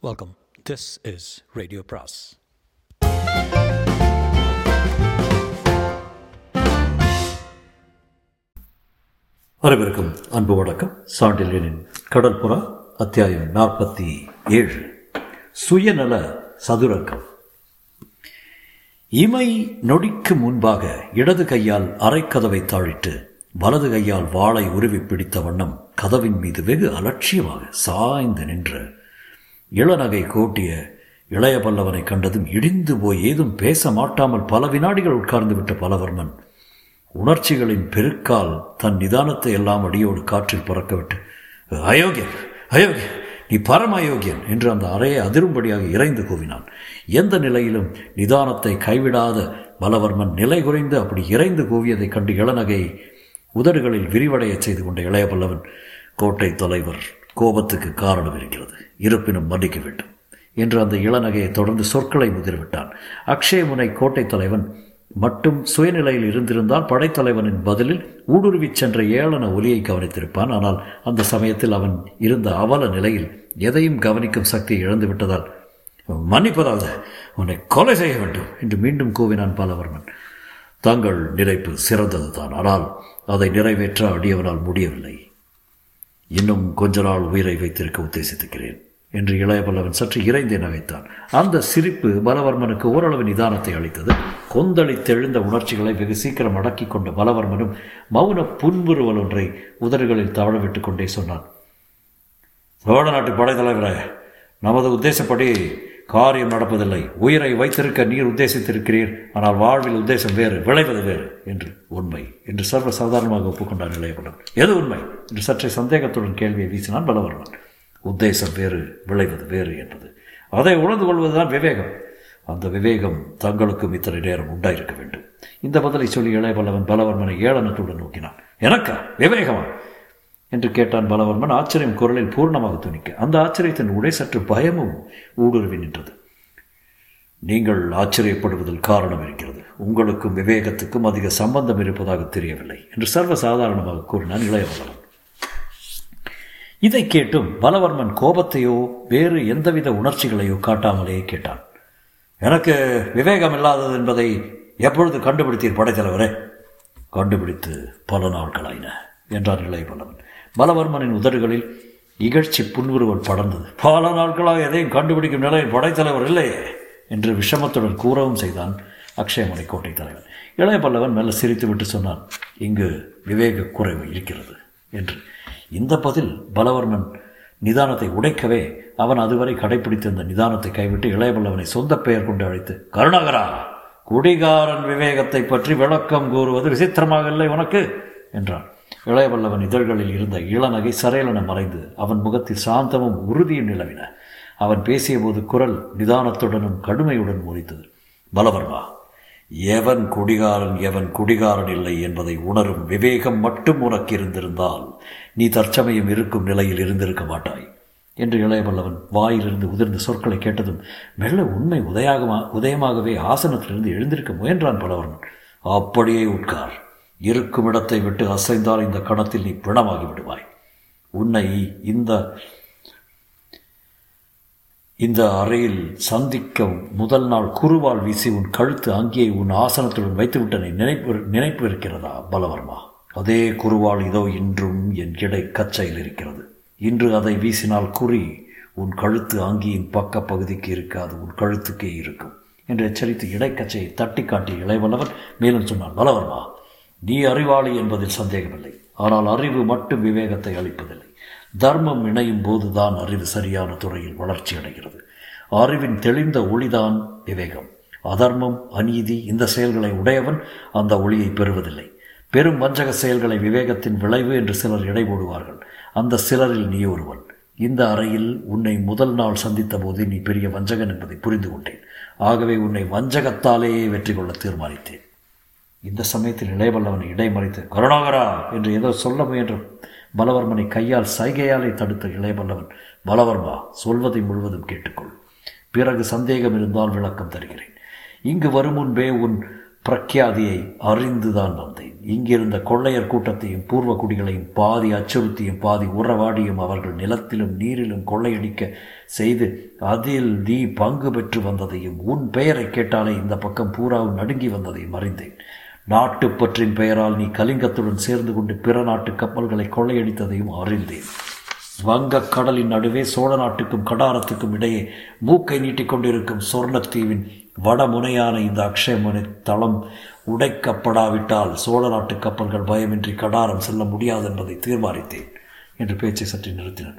Welcome 0.00 0.36
this 0.70 1.12
is 1.14 1.44
radio 1.52 1.82
பிராஸ் 1.86 2.38
அனைவருக்கும் 9.58 10.16
அன்பு 10.30 10.54
வணக்கம். 10.54 11.06
சாண்டிலியனின் 11.20 11.86
கடற்புறா 12.10 12.76
அத்தியாயம் 12.98 13.54
நாற்பத்தி 13.54 14.28
ஏழு. 14.48 15.08
சுயநல 15.52 16.38
சதுரங்கம். 16.68 17.22
இமை 19.08 19.78
நொடிக்கு 19.86 20.36
முன்பாக 20.36 21.04
இடது 21.14 21.44
கையால் 21.44 21.96
அரைக்கதவை 21.96 22.62
தாழிட்டு 22.62 23.26
வலது 23.52 23.90
கையால் 23.90 24.30
வாளை 24.30 24.68
உருவி 24.68 24.98
பிடித்த 24.98 25.40
வண்ணம் 25.40 25.92
கதவின் 25.94 26.38
மீது 26.38 26.62
வெகு 26.62 26.94
அலட்சியமாக 26.94 27.64
சாய்ந்து 27.70 28.44
நின்ற 28.44 28.96
இளநகை 29.72 30.26
கூட்டிய 30.26 30.96
இளைய 31.28 31.58
பல்லவனை 31.58 32.02
கண்டதும் 32.02 32.46
இடிந்து 32.46 32.96
போய் 32.96 33.24
ஏதும் 33.24 33.54
பேச 33.54 33.90
மாட்டாமல் 33.90 34.44
பல 34.44 34.66
வினாடிகள் 34.66 35.12
உட்கார்ந்து 35.12 35.54
விட்ட 35.54 35.72
பலவர்மன் 35.72 36.30
உணர்ச்சிகளின் 37.12 37.88
பெருக்கால் 37.88 38.64
தன் 38.76 38.96
நிதானத்தை 38.96 39.52
எல்லாம் 39.52 39.84
அடியோடு 39.84 40.24
காற்றில் 40.24 40.66
பறக்கவிட்டு 40.66 41.16
அயோக்கியன் 41.70 42.36
அயோக்கியன் 42.68 43.26
நீ 43.48 43.56
பரம 43.56 44.00
அயோக்கியன் 44.00 44.48
என்று 44.48 44.70
அந்த 44.70 44.90
அறையை 44.90 45.26
அதிரும்படியாக 45.26 45.90
இறைந்து 45.90 46.22
கூவினான். 46.22 46.64
எந்த 47.06 47.38
நிலையிலும் 47.38 47.94
நிதானத்தை 48.16 48.76
கைவிடாத 48.76 49.54
பலவர்மன் 49.80 50.32
நிலை 50.32 50.62
குறைந்து 50.62 50.98
அப்படி 50.98 51.26
இறைந்து 51.28 51.62
கூவியதைக் 51.62 52.10
கண்டு 52.10 52.32
இளநகை 52.32 53.00
உதடுகளில் 53.54 54.08
விரிவடையச் 54.08 54.60
செய்து 54.60 54.84
கொண்ட 54.84 55.00
இளைய 55.00 55.26
பல்லவன் 55.26 55.62
கோட்டை 56.16 56.54
தலைவர் 56.54 57.00
கோபத்துக்கு 57.40 57.94
காரணம் 57.94 58.36
இருக்கிறது. 58.38 58.76
இருப்பினும் 59.06 59.50
மன்னிக்க 59.52 59.78
வேண்டும் 59.78 60.12
என்று 60.54 60.80
அந்த 60.80 60.96
இளநகையை 60.96 61.50
தொடர்ந்து 61.50 61.84
சொற்களை 61.84 62.28
முதிர்விட்டான். 62.28 62.90
அக்ஷயமுனை 63.26 63.92
கோட்டை 63.92 64.26
தலைவன் 64.26 64.64
மட்டும் 65.14 65.58
சுயநிலையில் 65.76 66.26
இருந்திருந்தால் 66.30 66.84
படைத்தலைவனின் 66.84 67.60
பதிலில் 67.64 68.02
ஊடுருவிச் 68.34 68.78
சென்ற 68.80 69.02
ஏளன 69.02 69.54
ஒலியை 69.54 69.80
கவனித்திருப்பான். 69.82 70.50
ஆனால் 70.56 70.82
அந்த 71.04 71.22
சமயத்தில் 71.22 71.72
அவன் 71.72 71.94
இருந்த 72.18 72.56
அவல 72.56 72.86
நிலையில் 72.86 73.28
எதையும் 73.56 73.98
கவனிக்கும் 73.98 74.50
சக்தியை 74.54 74.82
இழந்து 74.82 75.06
விட்டதால் 75.06 75.46
மன்னிப்பதாவது 76.32 76.90
உன்னை 77.36 77.56
கொலை 77.68 77.94
செய்ய 77.94 78.16
வேண்டும் 78.16 78.50
என்று 78.60 78.76
மீண்டும் 78.76 79.14
கூவினான் 79.18 79.56
பாலவர்மன். 79.56 80.06
தங்கள் 80.80 81.18
நினைப்பு 81.32 81.70
சிறந்ததுதான். 81.88 82.52
ஆனால் 82.52 82.84
அதை 83.26 83.48
நிறைவேற்ற 83.48 84.08
அடியவனால் 84.08 84.62
முடியவில்லை. 84.62 85.14
இன்னும் 86.28 86.74
கொஞ்ச 86.74 87.02
நாள் 87.02 87.20
உயிரை 87.20 87.56
வைத்திருக்க 87.56 88.02
உத்தேசித்திருக்கிறேன் 88.02 88.80
என்று 89.10 89.38
இளைய 89.38 89.62
பல்லவன் 89.62 89.98
சற்று 89.98 90.22
இறைந்தே 90.22 90.56
நகைத்தான். 90.56 91.04
அந்த 91.30 91.60
சிரிப்பு 91.60 92.08
பலவர்மனுக்கு 92.08 92.82
ஓரளவு 92.82 93.24
நிதானத்தை 93.24 93.74
அளித்தது. 93.74 94.12
கொந்தளித்தெழுந்த 94.54 95.36
உணர்ச்சிகளை 95.36 95.92
வெகு 95.92 96.14
சீக்கிரம் 96.14 96.56
அடக்கி 96.56 96.86
கொண்ட 96.86 97.10
பலவர்மனும் 97.10 97.72
மௌன 98.14 98.56
புன்முறுவல் 98.56 99.16
ஒன்றை 99.16 99.52
உதடுகளில் 99.80 100.32
தவழவிட்டுக் 100.32 100.80
கொண்டே 100.80 101.06
சொன்னான். 101.06 101.44
சோழ 102.76 103.10
நாட்டு 103.10 103.30
படைத்தலைவரே 103.30 103.96
நமது 104.58 104.88
உத்தேசப்படி 104.88 105.78
காரியம் 106.08 106.48
நடப்பதில்லை. 106.48 107.10
உயிரை 107.16 107.54
வைத்திருக்க 107.54 108.04
நீர் 108.04 108.26
உத்தேசித்திருக்கிறீர். 108.26 109.10
ஆனால் 109.32 109.54
வாழ்வில் 109.54 109.98
உத்தேசம் 110.02 110.34
வேறு 110.34 110.62
விளைவது 110.62 111.02
வேறு 111.02 111.42
என்று 111.44 111.68
உண்மை 111.88 112.22
என்று 112.46 112.64
சர்வ 112.64 112.90
சாதாரணமாக 112.90 113.48
ஒப்புக்கொண்டார் 113.48 113.96
இளையபலம் 114.00 114.38
எது 114.54 114.76
உண்மை? 114.76 114.98
என்று 115.28 115.42
சற்றே 115.42 115.68
சந்தேகத்துடன் 115.68 116.34
கேள்வியை 116.34 116.68
வீசினான் 116.70 117.08
பலவர்மன். 117.08 117.52
உத்தேசம் 118.04 118.54
வேறு 118.56 119.02
விளைவது 119.06 119.44
வேறு 119.44 119.78
என்பது 119.78 120.18
அதை 120.50 120.76
உணர்ந்து 120.76 121.04
கொள்வதுதான் 121.04 121.46
விவேகம். 121.46 121.92
அந்த 122.46 122.68
விவேகம் 122.68 123.18
தங்களுக்கும் 123.44 123.94
இத்தனை 123.94 124.20
நேரம் 124.20 124.50
உண்டாயிருக்க 124.50 124.96
வேண்டும். 124.96 125.24
இந்த 125.60 125.80
பதிலை 125.80 126.06
சொல்லி 126.06 126.36
இளையபல்லவன் 126.36 126.90
பலவர்மனை 126.92 127.34
ஏளனத்துடன் 127.48 128.02
நோக்கினான். 128.02 128.38
எனக்கா? 128.60 128.94
விவேகமா? 129.18 129.62
என்று 130.52 130.68
கேட்டான் 130.70 131.10
பலவர்மன் 131.10 131.56
ஆச்சரியம் 131.58 131.98
குரலில் 132.00 132.34
பூர்ணமாக 132.36 132.78
துணிக்க. 132.78 133.14
அந்த 133.14 133.34
ஆச்சரியத்தின் 133.38 133.94
உடை 133.98 134.10
சற்று 134.10 134.40
பயமும் 134.40 134.94
ஊடுருவி 135.34 135.76
நின்றது. 135.76 136.12
நீங்கள் 137.42 137.82
ஆச்சரியப்படுவதில் 137.92 138.86
காரணம் 138.90 139.22
இருக்கிறது. 139.22 139.60
உங்களுக்கும் 139.76 140.36
விவேகத்துக்கும் 140.36 141.08
அதிக 141.10 141.28
சம்பந்தம் 141.28 141.80
இருப்பதாக 141.80 142.22
தெரியவில்லை 142.36 142.78
என்று 142.92 143.06
சர்வ 143.06 143.34
சாதாரணமாக 143.34 144.06
கூறினான் 144.12 144.46
இளையவல்லவன் 144.48 144.96
இதை 146.78 147.02
கேட்டும் 147.06 147.48
பலவர்மன் 147.62 148.12
கோபத்தையோ 148.20 148.74
வேறு 149.08 149.38
எந்தவித 149.46 149.90
உணர்ச்சிகளையோ 149.90 150.56
காட்டாமலே 150.66 151.24
கேட்டான். 151.24 151.62
எனக்கு 152.40 152.74
விவேகம் 153.14 153.52
இல்லாதது 153.52 153.94
என்பதை 153.94 154.26
எப்பொழுது 154.78 155.18
கண்டுபிடித்தீர் 155.18 155.78
படைத்தலைவரே? 155.78 156.28
கண்டுபிடித்து 157.10 157.72
பல 158.06 158.28
நாட்களாயின 158.28 158.88
என்றார் 159.28 159.64
இளையவல்லவன் 159.70 160.20
பலவர்மனின் 160.60 161.16
உதடுகளில் 161.18 161.66
இகழ்ச்சி 162.20 162.62
புன்முறுவல் 162.74 163.26
படர்ந்தது. 163.28 163.66
பல 163.82 164.12
நாட்களாக 164.18 164.64
எதையும் 164.68 164.94
கண்டுபிடிக்கும் 164.96 165.44
நிலையில் 165.46 165.74
படைத்தலைவர் 165.74 166.26
இல்லையே 166.30 166.60
என்று 167.14 167.30
விஷமத்துடன் 167.40 168.00
கூறவும் 168.04 168.40
செய்தான் 168.42 168.72
அக்ஷயமலை 169.22 169.64
கோட்டை 169.66 169.92
தலைவன். 169.92 170.26
இளைய 170.60 170.78
பல்லவன் 170.84 171.16
மெல்ல 171.16 171.32
சிரித்துவிட்டு 171.40 171.86
சொன்னான் 171.94 172.22
இங்கு 172.66 172.88
விவேக 173.28 173.66
குறைவு 173.76 174.04
இருக்கிறது 174.12 174.54
என்று. 174.92 175.16
இந்த 175.78 175.94
பதில் 176.06 176.30
பலவர்மன் 176.56 177.06
நிதானத்தை 177.62 178.08
உடைக்கவே 178.18 178.60
அவன் 179.04 179.20
அதுவரை 179.24 179.54
கடைபிடித்திருந்த 179.54 180.24
நிதானத்தை 180.30 180.70
கைவிட்டு 180.70 181.08
இளையபல்லவனை 181.16 181.66
சொந்த 181.74 181.96
பெயர் 182.06 182.26
கொண்டு 182.28 182.44
அழைத்து 182.48 182.74
கருணாகரா 182.96 183.44
குடிகாரன் 184.10 184.84
விவேகத்தை 184.90 185.40
பற்றி 185.44 185.74
விளக்கம் 185.82 186.28
கூறுவது 186.34 186.68
விசித்திரமாக 186.74 187.30
இல்லை 187.32 187.48
உனக்கு 187.54 187.80
என்றான். 188.32 188.66
இளையவல்லவன் 189.06 189.62
இதழ்களில் 189.62 190.12
இருந்த 190.12 190.38
இளநகை 190.38 190.92
சரையலென 191.02 191.44
மறைந்து 191.44 191.92
அவன் 191.96 192.20
முகத்தில் 192.20 192.64
சாந்தமும் 192.66 193.16
உறுதியும் 193.30 193.68
நிலவின. 193.68 194.04
அவன் 194.58 194.82
பேசியபோது 194.82 195.44
குரல் 195.44 195.96
நிதானத்துடனும் 195.98 196.80
கடுமையுடன் 196.82 197.42
முறித்தது. 197.48 197.90
பலவர்மா 198.34 198.82
எவன் 199.48 200.08
குடிகாரன் 200.08 200.80
எவன் 200.80 201.12
குடிகாரன் 201.12 201.68
இல்லை 201.68 202.00
என்பதை 202.00 202.36
உணரும் 202.36 202.86
விவேகம் 202.86 203.38
மட்டும் 203.38 203.82
உனக்கு 203.82 204.14
இருந்திருந்தால் 204.14 204.94
நீ 205.32 205.48
தற்சமயம் 205.48 206.08
இருக்கும் 206.08 206.42
நிலையில் 206.42 206.78
இருந்திருக்க 206.78 207.24
மாட்டாய் 207.24 207.72
என்று 208.14 208.48
இளையவல்லவன் 208.48 208.98
வாயிலிருந்து 209.10 209.66
உதிர்ந்த 209.66 209.94
சொற்களை 209.94 210.38
கேட்டதும் 210.38 210.82
மெல்ல 211.14 211.44
உண்மை 211.44 211.80
உதயமா 211.80 212.48
உதயமாகவே 212.54 213.34
ஆசனத்திலிருந்து 213.34 213.86
எழுந்திருக்க 213.86 214.32
முயன்றான் 214.32 214.80
பலவர்மன். 214.80 215.22
அப்படியே 215.60 216.24
உட்கார். 216.24 216.87
இருக்கும் 217.20 217.66
இடத்தை 217.66 218.00
விட்டு 218.00 218.24
அசைந்தால் 218.28 218.84
இந்த 218.84 218.98
கணத்தில் 219.00 219.42
நீ 219.42 219.50
பிணமாகி 219.50 220.06
விடுவாய். 220.06 220.46
உன்னை 221.10 221.46
இந்த 221.82 222.12
இந்த 224.96 225.22
அறையில் 225.32 225.96
சந்திக்க 225.96 226.66
முதல் 226.92 227.26
நாள் 227.26 227.48
குருவால் 227.60 228.02
வீசி 228.02 228.28
உன் 228.28 228.48
கழுத்து 228.50 228.92
அங்கேயே 228.92 229.28
உன் 229.28 229.50
ஆசனத்துடன் 229.50 230.16
வைத்துவிட்டனை 230.16 230.70
நினைப்பு 230.70 231.14
நினைப்பு 231.14 231.64
இருக்கிறதா 231.64 232.26
பலவர்மா? 232.30 232.78
அதே 233.12 233.50
குருவால் 233.50 234.06
இதோ 234.06 234.22
இன்றும் 234.40 234.94
என் 234.94 235.14
இடை 235.18 235.42
கச்சையில் 235.52 235.98
இருக்கிறது. 235.98 236.42
இன்று 236.80 237.14
அதை 237.14 237.34
வீசினால் 237.36 237.90
குறி 237.90 238.22
உன் 238.74 238.94
கழுத்து 238.94 239.38
அங்கியின் 239.46 239.88
பக்க 239.90 240.22
பகுதிக்கு 240.22 240.70
இருக்காது 240.70 241.14
உன் 241.22 241.34
கழுத்துக்கே 241.36 241.94
இருக்கும். 241.94 242.34
என்று 242.66 242.84
எச்சரித்து 242.84 243.26
இடைக்கச்சையை 243.38 243.94
தட்டி 243.94 244.24
காட்டிய 244.24 244.64
இளைவல்லவன் 244.64 245.14
மேலும் 245.38 245.66
சொன்னான் 245.66 245.96
பலவர்மா 245.96 246.40
நீ 247.02 247.22
அறிவாளி 247.22 247.76
என்பதில் 247.76 248.16
சந்தேகமில்லை. 248.20 248.72
ஆனால் 248.94 249.26
அறிவு 249.26 249.60
மட்டும் 249.64 250.00
விவேகத்தை 250.00 250.54
அளிப்பதில்லை. 250.56 251.08
தர்மம் 251.58 252.02
இணையும் 252.04 252.42
போதுதான் 252.42 252.94
அறிவு 252.94 253.26
சரியான 253.26 253.74
துறையில் 253.74 254.16
வளர்ச்சி 254.16 254.56
அடைகிறது. 254.56 254.98
அறிவின் 255.62 255.98
தெளிந்த 255.98 256.38
ஒளிதான் 256.54 256.96
விவேகம். 257.24 257.68
அதர்மம் 258.02 258.58
அநீதி 258.72 259.16
இந்த 259.24 259.46
செயல்களை 259.46 259.90
உடையவன் 259.90 260.38
அந்த 260.72 261.00
ஒளியை 261.00 261.28
பெறுவதில்லை. 261.28 261.86
பெரும் 262.30 262.58
வஞ்சக 262.58 262.90
செயல்களை 262.92 263.36
விவேகத்தின் 263.38 263.98
விளைவு 264.02 264.32
என்று 264.34 264.54
சிலர் 264.54 264.86
இடை 264.90 265.04
போடுவார்கள் 265.04 265.60
அந்த 265.94 266.20
சிலரில் 266.28 266.66
நீ 266.66 266.80
ஒருவன். 266.84 267.22
இந்த 267.66 267.80
அறையில் 267.92 268.30
உன்னை 268.54 268.74
முதல் 268.78 269.14
நாள் 269.14 269.42
சந்தித்த 269.44 269.78
போது 269.78 270.06
நீ 270.06 270.16
பெரிய 270.16 270.48
வஞ்சகன் 270.48 270.92
என்பதை 270.94 271.16
புரிந்து 271.16 271.50
கொண்டேன். 271.50 271.82
ஆகவே 272.18 272.56
உன்னை 272.56 272.82
வஞ்சகத்தாலேயே 272.96 273.84
வெற்றி 273.88 274.14
கொள்ள 274.14 274.32
தீர்மானித்தேன். 274.42 275.04
இந்த 275.82 276.02
சமயத்தில் 276.02 276.52
இளையவல்லவனை 276.54 277.06
இடைமறைத்து 277.14 277.60
கருணாகரா 277.74 278.24
என்று 278.52 278.70
ஏதோ 278.72 278.90
சொல்ல 278.92 279.24
முயன்ற 279.24 279.54
பலவர்மனை 280.18 280.66
கையால் 280.66 281.12
சைகையாலே 281.18 281.70
தடுத்த 281.74 282.08
இளையவல்லவன் 282.08 282.70
பலவர்மா 283.04 283.54
சொல்வதை 283.82 284.20
முழுவதும் 284.20 284.68
கேட்டுக்கொள். 284.70 285.12
பிறகு 285.70 286.04
சந்தேகம் 286.04 286.56
இருந்தால் 286.58 286.94
விளக்கம் 286.96 287.28
தருகிறேன். 287.28 287.74
இங்கு 288.22 288.50
வரும் 288.50 288.72
முன்பே 288.72 289.10
உன் 289.10 289.36
பிரக்யாதியை 289.88 290.58
அறிந்துதான் 290.90 291.54
வந்தேன். 291.54 291.94
இங்கிருந்த 292.14 292.56
கொள்ளையர் 292.62 293.10
கூட்டத்தையும் 293.12 293.64
பூர்வ 293.66 293.92
குடிகளையும் 293.94 294.48
பாதி 294.54 294.92
அச்சுறுத்தியும் 294.92 295.60
பாதி 295.60 295.86
உறவாடியும் 296.00 296.60
அவர்கள் 296.66 296.94
நிலத்திலும் 296.94 297.54
நீரிலும் 297.60 298.04
கொள்ளையடிக்க 298.04 298.70
செய்து 299.18 299.46
அதில் 299.92 300.30
நீ 300.48 300.58
பங்கு 300.80 301.10
பெற்று 301.10 301.40
வந்ததையும் 301.40 301.98
உன் 302.12 302.24
பெயரை 302.30 302.66
கேட்டாலே 302.70 303.14
இந்த 303.22 303.36
பக்கம் 303.36 303.74
பூராவும் 303.76 304.14
நடுங்கி 304.14 304.48
வந்ததையும் 304.48 304.96
அறிந்தேன். 305.00 305.36
நாட்டுப்பற்றின் 305.88 306.74
பெயரால் 306.74 307.16
நீ 307.16 307.24
கலிங்கத்துடன் 307.24 307.94
சேர்ந்து 307.94 308.34
கொண்டு 308.34 308.54
பிற 308.54 308.82
நாட்டு 308.82 309.14
கப்பல்களை 309.14 309.66
கொள்ளையடித்ததையும் 309.66 310.60
அறிந்தேன். 310.60 311.02
வங்கக் 311.82 312.32
கடலின் 312.32 312.66
நடுவே 312.66 313.04
சோழ 313.04 313.36
நாட்டுக்கும் 313.36 313.86
கடாரத்துக்கும் 313.86 314.52
இடையே 314.52 314.90
மூக்கை 315.20 315.60
நீட்டிக்கொண்டிருக்கும் 315.60 316.40
சொர்ணத்தீவின் 316.52 317.50
வடமுனையான 317.64 318.38
இந்த 318.38 318.62
அக்ஷயமுனை 318.62 319.42
தளம் 319.42 319.86
உடைக்கப்படாவிட்டால் 320.26 321.52
சோழ 321.52 321.88
நாட்டு 321.88 322.18
கப்பல்கள் 322.18 322.60
பயமின்றி 322.60 323.14
கடாரம் 323.14 323.56
செல்ல 323.56 323.84
முடியாது 323.84 324.24
என்பதை 324.24 324.54
தீர்மானித்தேன் 324.54 325.28
என்று 325.76 325.94
பேச்சை 325.94 326.26
சற்று 326.26 326.52
நிறுத்தினான். 326.52 326.98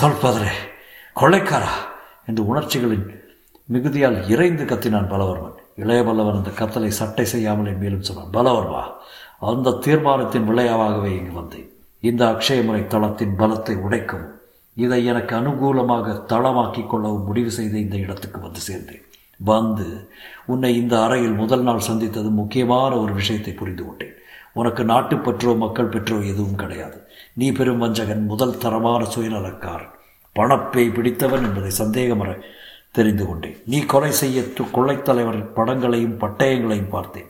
சொல்பதரே 0.00 0.52
கொள்ளைக்காரா? 1.16 1.70
என்று 2.26 2.46
உணர்ச்சிகளின் 2.46 3.22
மிகுதியால் 3.72 4.30
இறைந்து 4.30 4.64
கத்தினான் 4.64 5.08
பலவர்மன். 5.08 5.57
இளையபல்லவன் 5.82 6.38
அந்த 6.40 6.52
கத்தலை 6.60 6.90
சட்டை 7.00 7.24
செய்யாமலே 7.24 7.72
மேலும் 7.82 8.06
சொன்னான் 8.08 8.34
பலவர்மா 8.36 8.82
அந்த 9.50 9.76
தீர்மானத்தின் 9.84 10.48
விளையாவாகவே 10.50 11.10
இங்கு 11.18 11.34
வந்தேன். 11.40 11.68
இந்த 12.02 12.22
அக்ஷயமுறை 12.32 12.82
தளத்தின் 12.86 13.34
பலத்தை 13.38 13.74
உடைக்கவும் 13.86 14.34
இதை 14.76 14.98
எனக்கு 15.10 15.32
அனுகூலமாக 15.36 16.16
தளமாக்கிக் 16.32 16.90
கொள்ளவும் 16.90 17.24
முடிவு 17.24 17.50
செய்து 17.50 17.76
இந்த 17.80 17.96
இடத்துக்கு 17.96 18.38
வந்து 18.40 18.60
சேர்ந்தேன். 18.68 19.04
வந்து 19.50 19.86
உன்னை 20.46 20.70
இந்த 20.76 20.94
அறையில் 21.04 21.36
முதல் 21.42 21.62
நாள் 21.62 21.86
சந்தித்தது 21.88 22.30
முக்கியமான 22.40 22.92
ஒரு 22.96 23.12
விஷயத்தை 23.12 23.52
புரிந்து 23.52 23.84
கொண்டேன். 23.86 24.14
உனக்கு 24.52 24.82
நாட்டுப்பற்றோ 24.84 25.52
மக்கள் 25.56 25.92
பெற்றோ 25.94 26.16
எதுவும் 26.32 26.60
கிடையாது. 26.62 26.98
நீ 27.32 27.48
பெரும் 27.52 27.82
வஞ்சகன் 27.82 28.24
முதல் 28.26 28.58
தரமான 28.58 29.02
சுயநலக்காரன். 29.14 29.92
பணப்பை 30.36 30.84
பிடித்தவன் 30.96 31.44
என்பதை 31.44 31.70
சந்தேகமற 31.78 32.30
தெரிந்து 32.90 33.26
கொண்டேன். 33.26 33.56
நீ 33.66 33.80
கொலை 33.84 34.10
செய்ய 34.10 34.40
கொள்ளைத்தலைவர் 34.74 35.40
படங்களையும் 35.54 36.20
பட்டயங்களையும் 36.20 36.94
பார்த்தேன். 36.96 37.26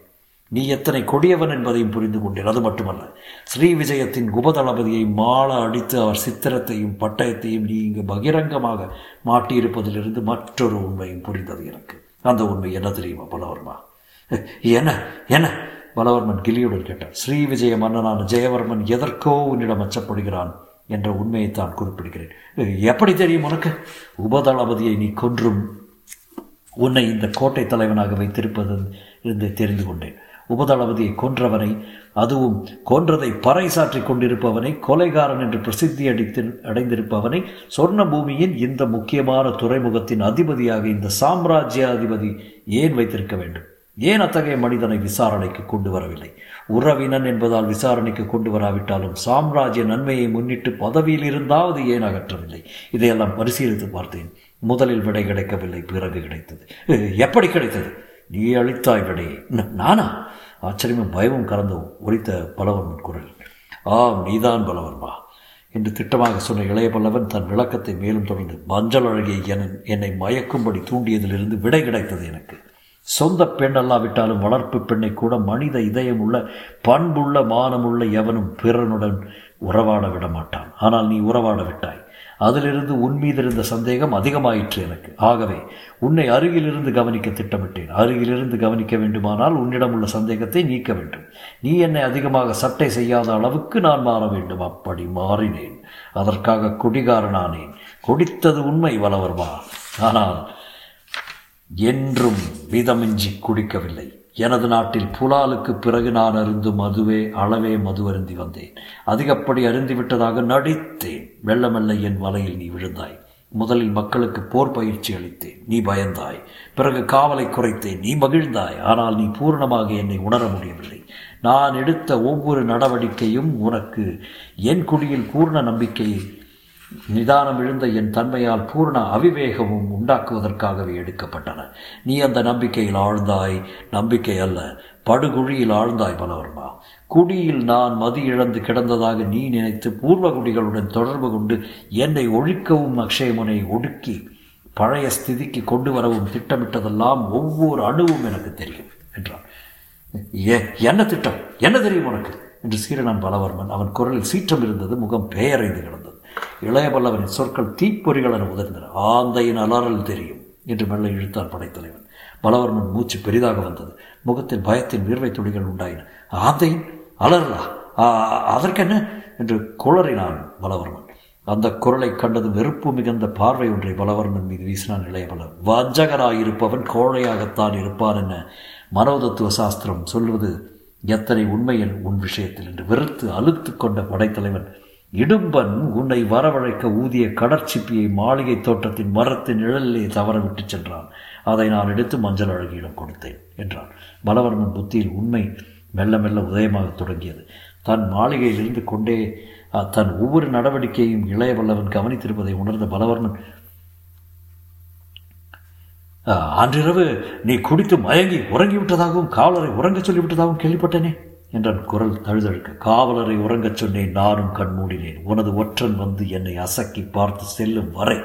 நீ 0.48 0.66
எத்தனை 0.66 1.04
கொடியவன் 1.04 1.50
என்பதையும் 1.50 1.90
புரிந்து 1.90 2.20
கொண்டேன். 2.20 2.46
அது 2.46 2.60
மட்டுமல்ல 2.60 3.02
ஸ்ரீ 3.44 3.74
விஜயத்தின் 3.74 4.28
உபதளபதியை 4.42 5.02
மாள 5.12 5.54
அடித்து 5.54 6.00
அவர் 6.00 6.22
சித்திரத்தையும் 6.26 6.94
பட்டயத்தையும் 7.00 7.66
நீ 7.70 7.76
இங்கு 7.82 8.02
பகிரங்கமாக 8.02 8.88
மாட்டியிருப்பதிலிருந்து 9.24 10.22
மற்றொரு 10.22 10.86
உண்மையும் 10.86 11.20
புரிந்தது 11.20 11.66
எனக்கு. 11.66 11.96
அந்த 12.22 12.44
உண்மை 12.44 12.72
என்ன 12.72 12.90
தெரியுமா 12.90 13.22
பலவர்மா? 13.22 13.74
என்ன 14.60 14.90
என்ன? 15.28 15.48
பலவர்மன் 15.96 16.42
கிளியுடன் 16.42 16.82
கேட்டார் 16.82 17.12
ஸ்ரீ 17.12 17.44
விஜய 17.44 17.76
மன்னனான 17.76 18.22
ஜெயவர்மன் 18.22 18.82
எதற்கோ 18.84 19.30
உன்னிடம் 19.30 19.80
அச்சப்படுகிறான். 19.80 20.52
என்ற 20.88 21.08
உண்மையை 21.22 21.50
தான் 21.50 21.76
குறிப்பிடுகிறேன். 21.80 22.32
எப்படி 22.92 23.14
தெரியும் 23.14 23.46
உனக்கு? 23.48 23.72
உபதளபதியை 24.28 24.94
நீ 24.96 25.10
கொன்றும். 25.22 25.60
உன்னை 26.86 27.04
இந்த 27.12 27.26
கோட்டை 27.40 27.66
தலைவனாக 27.66 28.14
வைத்திருப்பது 28.14 28.74
இருந்து 29.22 29.52
தெரிந்து 29.60 29.84
கொண்டேன். 29.86 30.18
உபதளபதியை 30.54 31.12
கொன்றவனை 31.22 31.70
அதுவும் 32.22 32.58
கொன்றதை 32.90 33.30
பறைசாற்றி 33.46 34.00
கொண்டிருப்பவனை 34.02 34.70
கொலைகாரன் 34.86 35.42
என்று 35.44 35.58
பிரசித்தி 35.58 36.04
அடித்து 36.08 36.42
அடைந்திருப்பவனை 36.62 37.40
சொர்ண 37.76 38.06
பூமியின் 38.10 38.54
இந்த 38.66 38.86
முக்கியமான 38.86 39.48
துறைமுகத்தின் 39.62 40.20
அதிபதியாக 40.20 40.86
இந்த 40.88 41.10
சாம்ராஜ்யாதிபதி 41.20 42.30
ஏன் 42.82 42.94
வைத்திருக்க 42.94 43.36
வேண்டும்? 43.36 43.66
ஏன் 43.98 44.20
அத்தகைய 44.20 44.56
மனிதனை 44.56 44.96
விசாரணைக்கு 44.98 45.64
கொண்டு 45.64 45.90
வரவில்லை 45.90 46.34
உறவினன் 46.66 47.24
என்பதால் 47.24 47.66
விசாரணைக்கு 47.66 48.26
கொண்டு 48.26 48.50
வராவிட்டாலும் 48.50 49.14
சாம்ராஜ்ய 49.14 49.84
நன்மையை 49.84 50.28
முன்னிட்டு 50.28 50.72
பதவியில் 50.72 51.26
இருந்தாவது 51.30 51.86
ஏன் 51.86 52.02
அகற்றவில்லை? 52.02 52.64
இதையெல்லாம் 52.90 53.36
பரிசீலித்து 53.38 53.90
பார்த்தேன். 53.90 54.32
முதலில் 54.58 55.00
விடை 55.00 55.26
கிடைக்கவில்லை 55.26 55.80
பிறகு 55.80 56.20
கிடைத்தது. 56.20 56.68
எப்படி 57.16 57.48
கிடைத்தது? 57.48 57.90
நீ 58.28 58.54
அளித்தாய் 58.54 59.06
விடையை 59.06 59.36
நானா? 59.74 60.28
ஆச்சரியமும் 60.62 61.10
பயமும் 61.10 61.44
கலந்து 61.44 61.78
ஒலித்த 62.06 62.54
பலவர்மன் 62.56 63.00
குரல். 63.00 63.28
ஆம் 63.84 64.22
நீதான் 64.22 64.66
பலவர்மா 64.66 65.10
என்று 65.72 65.92
திட்டமாக 65.92 66.36
சொன்ன 66.36 66.62
இளைய 66.62 66.88
பல்லவன் 66.88 67.26
தன் 67.26 67.46
விளக்கத்தை 67.46 67.94
மேலும் 67.94 68.24
தொடர்ந்து 68.24 68.62
மஞ்சள் 68.66 69.04
அழகிய 69.04 69.56
என 69.56 69.68
என்னை 69.84 70.10
மயக்கும்படி 70.20 70.82
தூண்டியதிலிருந்து 70.90 71.60
விடை 71.60 71.84
கிடைத்தது 71.84 72.26
எனக்கு. 72.26 72.56
சொந்த 73.16 73.42
பெண் 73.58 73.78
அல்லாவிட்டாலும் 73.82 74.42
வளர்ப்பு 74.46 74.78
பெண்ணை 74.80 75.10
கூட 75.14 75.34
மனித 75.50 75.76
இதயம் 75.90 76.20
உள்ள 76.24 76.36
பண்புள்ள 76.88 77.42
மானமுள்ள 77.54 78.04
எவனும் 78.20 78.50
பிறனுடன் 78.62 79.16
உறவாட 79.68 80.06
விட 80.08 80.26
மாட்டான் 80.28 80.68
ஆனால் 80.86 81.06
நீ 81.06 81.16
உறவாட 81.30 81.60
விட்டாய். 81.62 82.02
அதிலிருந்து 82.46 82.94
உன் 83.00 83.16
மீது 83.18 83.40
இருந்த 83.42 83.62
சந்தேகம் 83.70 84.12
அதிகமாயிற்று 84.18 84.80
எனக்கு. 84.84 85.10
ஆகவே 85.28 85.56
உன்னை 86.06 86.26
அருகிலிருந்து 86.28 86.90
கவனிக்க 86.92 87.28
திட்டமிட்டேன். 87.30 87.88
அருகிலிருந்து 88.00 88.56
கவனிக்க 88.58 88.96
வேண்டுமானால் 88.96 89.52
உன்னிடம் 89.52 89.94
உள்ள 89.96 90.06
சந்தேகத்தை 90.06 90.62
நீக்க 90.62 90.92
வேண்டும். 90.92 91.24
நீ 91.60 91.72
என்னை 91.86 92.02
அதிகமாக 92.02 92.52
சட்டை 92.52 92.88
செய்யாத 92.98 93.32
அளவுக்கு 93.32 93.80
நான் 93.80 94.02
மாற 94.02 94.22
வேண்டும். 94.26 94.60
அப்படி 94.60 95.06
மாறினேன். 95.18 95.76
அதற்காக 96.12 96.74
குடிகாரனானேன். 96.84 97.72
குடித்தது 98.08 98.62
உண்மை 98.70 98.94
வளவர்மா 98.98 99.50
ஆனால் 100.08 100.38
என்றும் 101.74 102.40
விதமின்றி 102.70 103.38
குடிக்கவில்லை. 103.38 104.12
எனது 104.34 104.68
நாட்டில் 104.68 105.08
புலாலுக்கு 105.20 105.80
பிறகு 105.80 106.10
நான் 106.10 106.34
அருந்தும் 106.34 106.78
மதுவே 106.78 107.30
அளவே 107.30 107.76
மது 107.76 108.08
அருந்தி 108.08 108.34
வந்தேன். 108.34 108.74
அதிகப்படி 109.06 109.66
அருந்திவிட்டதாக 109.66 110.42
நடித்தேன். 110.42 111.30
மெல்ல 111.42 111.70
மெல்ல 111.70 111.94
என் 111.94 112.18
வலையில் 112.18 112.56
நீ 112.56 112.68
விழுந்தாய். 112.68 113.18
முதலில் 113.48 113.90
மக்களுக்கு 113.90 114.42
போர் 114.42 114.70
பயிற்சி 114.70 115.14
அளித்தேன். 115.14 115.62
நீ 115.66 115.80
பயந்தாய். 115.80 116.40
பிறகு 116.74 117.16
காவலை 117.16 117.44
குறைத்தேன். 117.44 117.98
நீ 117.98 118.16
மகிழ்ந்தாய். 118.16 118.80
ஆனால் 118.80 119.16
நீ 119.16 119.22
பூர்ணமாக 119.22 119.96
என்னை 119.96 120.18
உணர 120.18 120.46
முடியவில்லை. 120.46 121.04
நான் 121.42 121.74
எடுத்த 121.74 122.22
ஒவ்வொரு 122.22 122.64
நடவடிக்கையும் 122.64 123.60
உனக்கு 123.60 124.20
என் 124.56 124.84
குடியில் 124.84 125.30
பூர்ண 125.34 125.62
நம்பிக்கையை 125.62 126.20
நிதானம் 127.08 127.58
எழுந்த 127.58 127.86
என் 127.86 128.10
தன்மையால் 128.10 128.64
பூர்ண 128.64 128.98
அவிவேகமும் 128.98 129.88
உண்டாக்குவதற்காகவே 129.98 130.94
எடுக்கப்பட்டன. 130.94 131.68
நீ 132.04 132.20
அந்த 132.20 132.42
நம்பிக்கையில் 132.42 132.94
ஆழ்ந்தாய். 132.94 133.64
நம்பிக்கை 133.90 134.38
அல்ல 134.38 134.80
படுகுழியில் 135.04 135.70
ஆழ்ந்தாய் 135.70 136.18
பலவர்மா 136.18 136.66
குடியில் 137.06 137.64
நான் 137.64 137.96
மதி 137.96 138.22
இழந்து 138.22 138.60
கிடந்ததாக 138.60 139.26
நீ 139.26 139.48
நினைத்து 139.48 139.92
பூர்வ 139.92 140.28
குடிகளுடன் 140.28 140.86
தொடர்பு 140.86 141.30
கொண்டு 141.30 141.60
என்னை 141.88 142.28
ஒழிக்கவும் 142.28 142.98
அக்ஷயமுனை 142.98 143.68
ஒடுக்கி 143.68 144.28
பழைய 144.74 145.08
ஸ்திதிக்கு 145.08 145.64
கொண்டு 145.64 145.92
வரவும் 145.92 146.28
திட்டமிட்டதெல்லாம் 146.28 147.30
ஒவ்வொரு 147.30 147.84
அணுவும் 147.84 148.24
எனக்கு 148.24 148.54
தெரியும் 148.54 148.86
என்றான். 149.16 149.40
ஏ 150.48 150.60
என்ன 150.78 151.04
திட்டம்? 151.04 151.38
என்ன 151.58 151.80
தெரியும் 151.80 152.04
உனக்கு? 152.04 152.52
என்று 152.62 152.78
சீரனான் 152.78 153.22
பலவர்மன் 153.22 153.68
அவன் 153.68 153.92
குரலில் 153.92 154.22
சீற்றம் 154.22 154.62
இருந்தது 154.62 154.96
முகம் 154.96 155.28
பெயரைந்து 155.28 155.82
கிடந்தது. 155.82 156.17
இளைய 156.62 156.88
பல்லவனின் 156.88 157.24
சொற்கள் 157.24 157.74
தீப்பொறிகள் 157.82 158.32
என 158.32 158.44
உதிர்ந்தன. 158.44 158.90
ஆந்தையின் 158.94 159.56
அலறல் 159.56 160.02
தெரியும் 160.02 160.38
என்று 160.66 160.86
மெல்ல 160.86 161.08
இழுத்தார் 161.08 161.48
படைத்தலைவன். 161.48 162.06
பலவர்மன் 162.42 162.92
மூச்சு 162.92 163.18
பெரிதாக 163.18 163.60
வந்தது. 163.60 163.98
முகத்தில் 164.22 164.62
பயத்தின் 164.62 165.06
வீர்வை 165.06 165.30
துளிகள் 165.30 165.64
உண்டாயின. 165.64 166.04
ஆந்தையின் 166.32 166.84
அலறலா? 167.20 167.92
அதற்கென்ன? 168.42 169.08
என்று 169.38 169.74
குளறினான் 169.84 170.48
பலவர்மன். 170.62 171.06
அந்த 171.44 171.70
குரலை 171.70 172.14
கண்டது 172.14 172.50
வெறுப்பு 172.50 172.92
மிகுந்த 172.92 173.26
பார்வை 173.26 173.68
ஒன்றை 173.68 173.90
பலவர்மன் 173.90 174.46
மீது 174.46 174.64
வீசினான் 174.64 175.08
இளைய 175.08 175.26
வஞ்சகராயிருப்பவன் 175.64 176.84
கோழையாகத்தான் 176.84 177.78
இருப்பான் 177.78 178.16
என 178.16 178.46
மனோதத்துவ 178.94 179.46
சாஸ்திரம் 179.46 180.06
சொல்வது 180.06 180.80
எத்தனை 181.06 181.44
உண்மையில் 181.44 182.00
உன் 182.02 182.18
விஷயத்தில்? 182.18 182.66
என்று 182.66 182.84
வெறுத்து 182.84 183.32
அழுத்து 183.32 183.76
கொண்ட 183.76 184.00
படைத்தலைவன் 184.00 184.74
இடும்பன் 185.12 185.74
உன்னை 185.98 186.24
வரவழைக்க 186.24 186.84
ஊதிய 187.02 187.26
கடற்சிப்பியை 187.26 188.10
மாளிகை 188.12 188.60
தோட்டத்தின் 188.60 189.10
மரத்தின் 189.10 189.60
நிழலிலே 189.64 190.06
தவற 190.06 190.38
விட்டு 190.38 190.62
சென்றான். 190.66 191.08
அதை 191.44 191.68
நான் 191.68 191.92
எடுத்து 191.92 192.18
மஞ்சள் 192.18 192.52
அழகியிடம் 192.56 192.98
கொடுத்தேன் 193.00 193.38
என்றான். 193.56 193.90
பலவர்மன் 194.26 194.74
புத்தியில் 194.74 195.14
உண்மை 195.20 195.42
மெல்ல 195.90 196.18
மெல்ல 196.18 196.40
உதயமாக 196.40 196.94
தொடங்கியது. 196.94 197.46
தன் 197.82 198.12
மாளிகையிலிருந்து 198.12 198.84
கொண்டே 198.84 199.18
தன் 199.90 200.10
ஒவ்வொரு 200.18 200.46
நடவடிக்கையும் 200.50 201.24
இளைய 201.26 201.54
வல்லவன் 201.54 201.94
கவனித்திருப்பதை 201.96 202.52
உணர்ந்த 202.52 202.86
பலவர்மன் 202.96 203.38
அன்றிரவு 206.62 207.04
நீ 207.44 207.54
குடித்து 207.68 207.96
மயங்கி 207.96 208.38
உறங்கிவிட்டதாகவும் 208.54 209.28
காவலரை 209.28 209.70
உறங்கச் 209.70 210.08
சொல்லிவிட்டதாகவும் 210.08 210.62
கேள்விப்பட்டேனே. 210.62 211.12
என்றான் 211.50 211.84
குரல் 211.84 212.20
தழுதழுக்க 212.20 212.72
காவலரை 212.72 213.36
உறங்கச் 213.36 213.76
சொன்னேன் 213.76 214.10
நானும் 214.10 214.52
கண் 214.52 214.76
மூடினேன். 214.78 215.20
உனது 215.22 215.54
ஒற்றன் 215.54 215.96
வந்து 215.96 216.28
என்னை 216.28 216.56
அசக்கி 216.56 217.08
பார்த்து 217.12 217.44
செல்லும் 217.44 217.92
வரை 217.92 218.18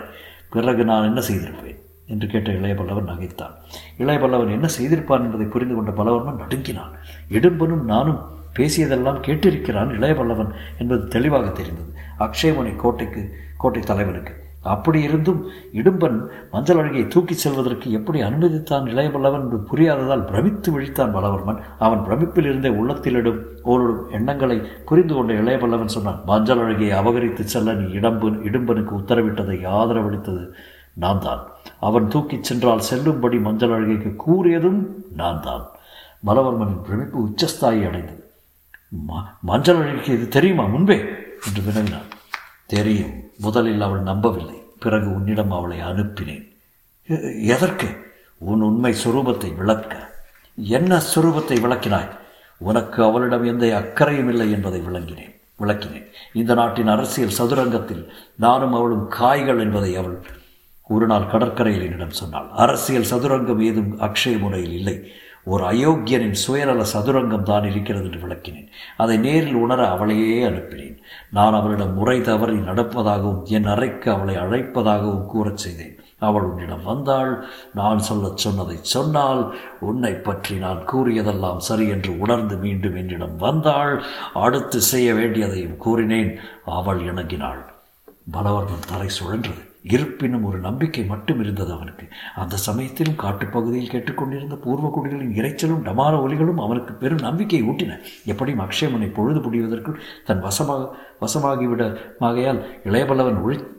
பிறகு 0.50 0.84
நான் 0.84 1.04
என்ன 1.04 1.22
செய்திருப்பேன்? 1.22 1.82
என்று 2.08 2.28
கேட்ட 2.28 2.52
இளைய 2.52 2.76
பல்லவன் 2.76 3.10
நகைத்தான். 3.10 3.54
இளைய 3.98 4.28
பல்லவன் 4.28 4.52
என்ன 4.52 4.68
செய்திருப்பான் 4.80 5.22
என்பதை 5.22 5.46
புரிந்து 5.46 5.76
கொண்ட 5.76 5.92
பலவர்மன் 5.92 6.38
நடுங்கினான். 6.38 6.92
இடும்பனும் 7.30 7.84
நானும் 7.84 8.22
பேசியதெல்லாம் 8.56 9.22
கேட்டிருக்கிறான் 9.22 9.90
இளைய 9.90 10.16
பல்லவன் 10.16 10.52
என்பது 10.78 11.08
தெளிவாக 11.08 11.50
தெரிந்தது. 11.50 11.94
அக்ஷயமணி 12.20 12.76
கோட்டைக்கு 12.76 13.36
கோட்டை 13.58 13.82
தலைவனுக்கு. 13.82 14.43
அப்படி 14.64 15.02
இருந்தும் 15.02 15.46
இடும்பன் 15.74 16.28
மஞ்சள் 16.52 16.78
அழகியை 16.78 17.08
தூக்கிச் 17.08 17.44
செல்வதற்கு 17.44 17.92
எப்படி 17.92 18.22
அனுமதித்தான் 18.22 18.86
இளையவல்லவன் 18.86 19.42
என்று 19.42 19.58
புரியாததால் 19.58 20.26
பிரமித்து 20.26 20.80
விழித்தான் 20.80 21.16
பலவர்மன். 21.16 21.62
அவன் 21.80 22.00
பிரமிப்பில் 22.00 22.46
இருந்தே 22.46 22.70
உள்ளத்திலிடும் 22.70 23.40
ஓரிடும் 23.64 24.10
எண்ணங்களை 24.10 24.62
புரிந்து 24.86 25.14
கொண்ட 25.14 25.34
இளையவல்லவன் 25.34 25.86
சொன்னான் 25.86 26.22
மஞ்சள் 26.26 26.58
அழகியை 26.58 26.92
அபகரித்து 26.96 27.44
செல்ல 27.44 27.74
நீ 27.74 27.92
இடம்பு 27.92 28.30
இடும்பனுக்கு 28.30 28.94
உத்தரவிட்டதை 29.02 29.58
ஆதரவளித்தது 29.68 30.48
நான் 30.94 31.20
தான் 31.20 31.48
அவன் 31.80 32.08
தூக்கிச் 32.08 32.44
சென்றால் 32.44 32.80
செல்லும்படி 32.80 33.40
மஞ்சள் 33.40 33.72
அழகைக்கு 33.72 34.16
கூறியதும் 34.28 34.86
நான் 35.16 35.42
தான் 35.42 35.66
பலவர்மனின் 36.26 36.84
பிரமிப்பு 36.84 37.28
உச்சஸ்தாயி 37.28 37.88
அடைந்தது. 37.88 38.24
மஞ்சள் 39.42 39.76
அழகிக்கு 39.76 40.10
இது 40.10 40.28
தெரியுமா? 40.28 40.66
முன்பே? 40.66 40.96
என்று 41.48 41.62
வினவினான். 41.66 42.13
தெரியும். 42.74 43.16
முதலில் 43.38 43.82
அவள் 43.82 44.00
நம்பவில்லை. 44.00 44.58
பிறகு 44.80 45.08
உன்னிடம் 45.14 45.52
அவளை 45.52 45.78
அனுப்பினேன். 45.80 46.46
எதற்கு? 47.44 47.88
உன் 48.38 48.62
உண்மை 48.62 48.92
சுரூபத்தை 49.04 49.56
விளக்க. 49.56 49.92
என்ன 50.56 51.02
சுரூபத்தை 51.16 51.56
விளக்கினாய்? 51.66 52.12
உனக்கு 52.58 53.04
அவளிடம் 53.04 53.44
எந்த 53.44 53.78
அக்கறையும் 53.78 54.30
இல்லை 54.30 54.52
என்பதை 54.52 54.80
விளங்கினேன். 54.80 55.34
விளக்கினேன். 55.60 56.08
இந்த 56.34 56.54
நாட்டின் 56.54 56.88
அரசியல் 56.88 57.38
சதுரங்கத்தில் 57.40 58.04
நானும் 58.36 58.74
அவளும் 58.74 59.08
காய்கள் 59.08 59.60
என்பதை 59.60 59.96
அவள் 59.96 60.18
ஒரு 60.88 61.06
நாள் 61.06 61.30
கடற்கரையில் 61.32 61.84
என்னிடம் 61.84 62.20
சொன்னாள். 62.22 62.48
அரசியல் 62.52 63.12
சதுரங்கம் 63.12 63.62
ஏதும் 63.64 64.00
அக்ஷய 64.00 64.40
முறையில் 64.40 64.74
இல்லை. 64.74 64.96
ஒரு 65.46 65.64
அயோக்கியனின் 65.64 66.36
சுயநல 66.48 66.86
சதுரங்கம் 66.94 67.44
தான் 67.44 67.72
இருக்கிறது 67.72 68.06
என்று 68.06 68.28
விளக்கினேன். 68.28 68.68
அதை 68.98 69.18
நேரில் 69.18 69.54
உணர 69.54 69.90
அவளையே 69.90 70.44
அனுப்பினேன். 70.44 70.98
நான் 71.32 71.54
அவளிடம் 71.54 71.94
முறை 71.94 72.22
தவறி 72.22 72.54
நடப்பதாகவும் 72.54 73.44
என் 73.44 73.66
அறைக்கு 73.66 74.12
அவளை 74.12 74.36
அழைப்பதாகவும் 74.36 75.26
கூறச் 75.34 75.58
செய்தேன். 75.58 75.98
அவள் 76.20 76.42
உன்னிடம் 76.42 76.84
வந்தாள். 76.84 77.46
நான் 77.74 78.00
சொல்லச் 78.00 78.38
சொன்னதை 78.38 78.78
சொன்னால் 78.82 79.56
உன்னை 79.80 80.14
பற்றி 80.14 80.56
நான் 80.56 80.86
கூறியதெல்லாம் 80.94 81.58
சரி 81.58 81.88
என்று 81.88 82.20
உணர்ந்து 82.20 82.56
மீண்டும் 82.58 82.96
என்னிடம் 82.96 83.38
வந்தாள். 83.38 84.04
அடுத்து 84.34 84.82
செய்ய 84.82 85.14
வேண்டியதையும் 85.14 85.78
கூறினேன். 85.78 86.40
அவள் 86.66 87.00
இணங்கினாள். 87.00 87.73
பலவர்மன் 88.32 88.88
தலை 88.88 89.08
சுழன்றது. 89.08 89.72
இருப்பினும் 89.84 90.44
ஒரு 90.44 90.58
நம்பிக்கை 90.58 91.06
மட்டும் 91.06 91.40
இருந்தது 91.40 91.72
அவனுக்கு. 91.74 92.08
அந்த 92.36 92.56
சமயத்திலும் 92.58 93.20
காட்டுப்பகுதியில் 93.20 93.90
கேட்டுக்கொண்டிருந்த 93.90 94.56
பூர்வக்குடிகளின் 94.56 95.36
இறைச்சலும் 95.40 95.84
டமார 95.84 96.14
ஒலிகளும் 96.26 96.64
அவனுக்கு 96.64 96.94
பெரும் 96.94 97.18
நம்பிக்கையை 97.18 97.70
ஊட்டின. 97.70 98.00
எப்படியும் 98.26 98.60
அக்ஷயமனை 98.60 99.14
பொழுது 99.14 99.40
புடிவதற்குள் 99.40 100.00
தன் 100.26 100.40
வசமாக 100.40 100.96
வசமாகிவிட 101.22 101.98
ஆகையால் 102.20 102.80
இளையபல்லவன் 102.84 103.42
ஒழி 103.44 103.72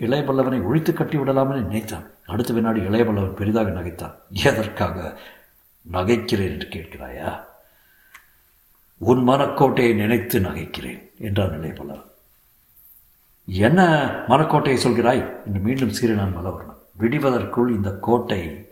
இளையபல்லவனை 0.00 0.64
ஒழித்து 0.64 0.92
கட்டிவிடலாம் 0.92 1.50
என 1.50 1.60
நினைத்தான். 1.60 2.06
அடுத்த 2.26 2.52
வினாடி 2.52 2.80
இளையபல்லவன் 2.80 3.34
பெரிதாக 3.34 3.70
நகைத்தான். 3.70 4.14
எதற்காக 4.30 5.18
நகைக்கிறேன் 5.92 6.52
என்று 6.52 6.68
கேட்கிறாயா? 6.68 7.40
உன் 8.98 9.28
மனக்கோட்டையை 9.28 9.94
நினைத்து 9.94 10.40
நகைக்கிறேன் 10.40 11.02
என்றான் 11.18 11.60
இளையபல்லவன் 11.60 12.10
என்ன 13.54 13.80
மரக்கோட்டையை 14.28 14.78
சொல்கிறாய்? 14.84 15.46
என்று 15.46 15.60
மீண்டும் 15.60 15.92
சீரனான் 16.00 16.34
மலவர்ணன் 16.34 16.80
விடிவதற்குள் 16.98 17.68
இந்த 17.68 17.98
கோட்டை 17.98 18.68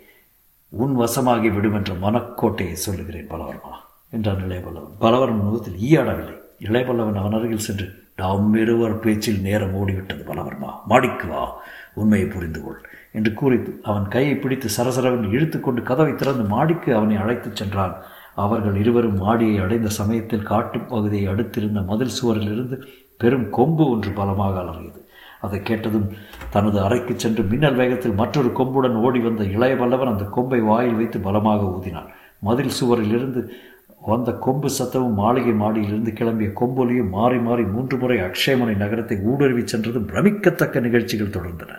உன் 0.69 0.99
வசமாகி 0.99 1.55
விடும் 1.55 1.75
என்ற 1.75 1.95
மனக்கோட்டையை 1.95 2.73
சொல்லுகிறேன் 2.73 3.31
பலவர்மா 3.31 3.73
என்றான் 4.11 4.37
இளையபல்லவன் 4.37 4.97
பலவர்மன் 5.01 5.43
முகத்தில் 5.43 5.75
ஈயாடவில்லை. 5.75 6.37
இளையபல்லவன் 6.59 7.15
அவன் 7.15 7.33
அருகில் 7.33 7.59
சென்று 7.59 7.93
நாம் 8.17 8.55
இருவர் 8.55 8.99
பேச்சில் 8.99 9.41
நேரம் 9.41 9.75
ஓடிவிட்டது 9.75 10.25
பலவர்மா 10.27 10.71
மாடிக்கு 10.87 11.27
வா 11.27 11.61
உண்மையை 11.95 12.29
புரிந்து 12.29 12.63
கொள் 12.63 12.81
என்று 13.13 13.35
கூறி 13.35 13.59
அவன் 13.83 14.09
கையை 14.09 14.37
பிடித்து 14.37 14.69
சரசரவன் 14.69 15.31
இழுத்துக்கொண்டு 15.31 15.83
கதவை 15.83 16.15
திறந்து 16.15 16.43
மாடிக்கு 16.43 16.97
அவனை 16.97 17.17
அழைத்துச் 17.17 17.57
சென்றான். 17.57 18.03
அவர்கள் 18.35 18.77
இருவரும் 18.77 19.17
மாடியை 19.17 19.59
அடைந்த 19.59 19.89
சமயத்தில் 19.89 20.43
காட்டுப் 20.43 20.89
பகுதியை 20.89 21.35
அடுத்திருந்த 21.35 21.85
மதில் 21.85 22.17
சுவரிலிருந்து 22.23 22.81
பெரும் 23.23 23.47
கொம்பு 23.57 23.85
ஒன்று 23.93 24.11
பலமாக 24.19 24.55
அலறியது. 24.63 25.01
அதை 25.45 25.59
கேட்டதும் 25.69 26.09
தனது 26.55 26.79
அறைக்கு 26.87 27.15
சென்று 27.17 27.43
மின்னல் 27.51 27.79
வேகத்தில் 27.81 28.19
மற்றொரு 28.21 28.51
கொம்புடன் 28.59 28.97
ஓடி 29.07 29.21
வந்த 29.27 29.43
இளைய 29.55 29.75
வல்லவன் 29.83 30.13
அந்த 30.13 30.25
கொம்பை 30.37 30.61
வாயில் 30.71 30.99
வைத்து 31.01 31.19
பலமாக 31.27 31.69
ஊதினான். 31.77 32.09
மதில் 32.49 32.77
சுவரிலிருந்து 32.79 33.43
வந்த 34.11 34.31
கொம்பு 34.45 34.69
சத்தமும் 34.79 35.19
மாளிகை 35.23 35.55
மாடியிலிருந்து 35.63 36.13
கிளம்பிய 36.19 36.51
கொம்பொலியும் 36.61 37.11
மாறி 37.17 37.39
மாறி 37.47 37.65
மூன்று 37.75 37.97
முறை 38.03 38.19
அக்ஷயமனை 38.27 38.75
நகரத்தை 38.83 39.17
ஊடுருவி 39.31 39.63
சென்றதும் 39.73 40.09
பிரமிக்கத்தக்க 40.13 40.81
நிகழ்ச்சிகள் 40.87 41.35
தொடர்ந்தன. 41.37 41.73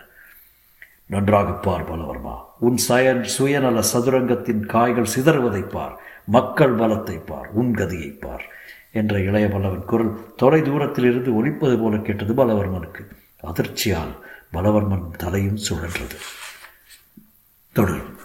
நன்றாக 1.12 1.50
பார் 1.64 1.88
பலவர்மா 1.88 2.34
உன் 2.66 2.78
சயன் 2.88 3.24
சுயநல 3.34 3.80
சதுரங்கத்தின் 3.92 4.62
காய்கள் 4.74 5.12
சிதறுவதை 5.14 5.62
பார் 5.74 5.96
மக்கள் 6.36 6.74
பலத்தை 6.74 7.16
பார் 7.30 7.48
உன் 7.60 7.72
கதியை 7.80 8.10
பார். 8.24 8.44
என்ற 8.92 9.20
இளைய 9.20 9.48
பல்லவன் 9.48 9.84
குரல் 9.84 10.34
தொலை 10.36 10.62
தூரத்தில் 10.62 11.04
இருந்து 11.04 11.34
ஒலிப்பது 11.34 11.78
போல 11.78 11.96
கேட்டது 11.96 12.34
பலவர்மனுக்கு. 12.34 13.06
அதிர்ச்சியால் 13.42 14.16
பலவர்மன் 14.52 15.10
தலையும் 15.10 15.58
சுழன்றது. 15.68 16.16
தொடரும். 17.72 18.18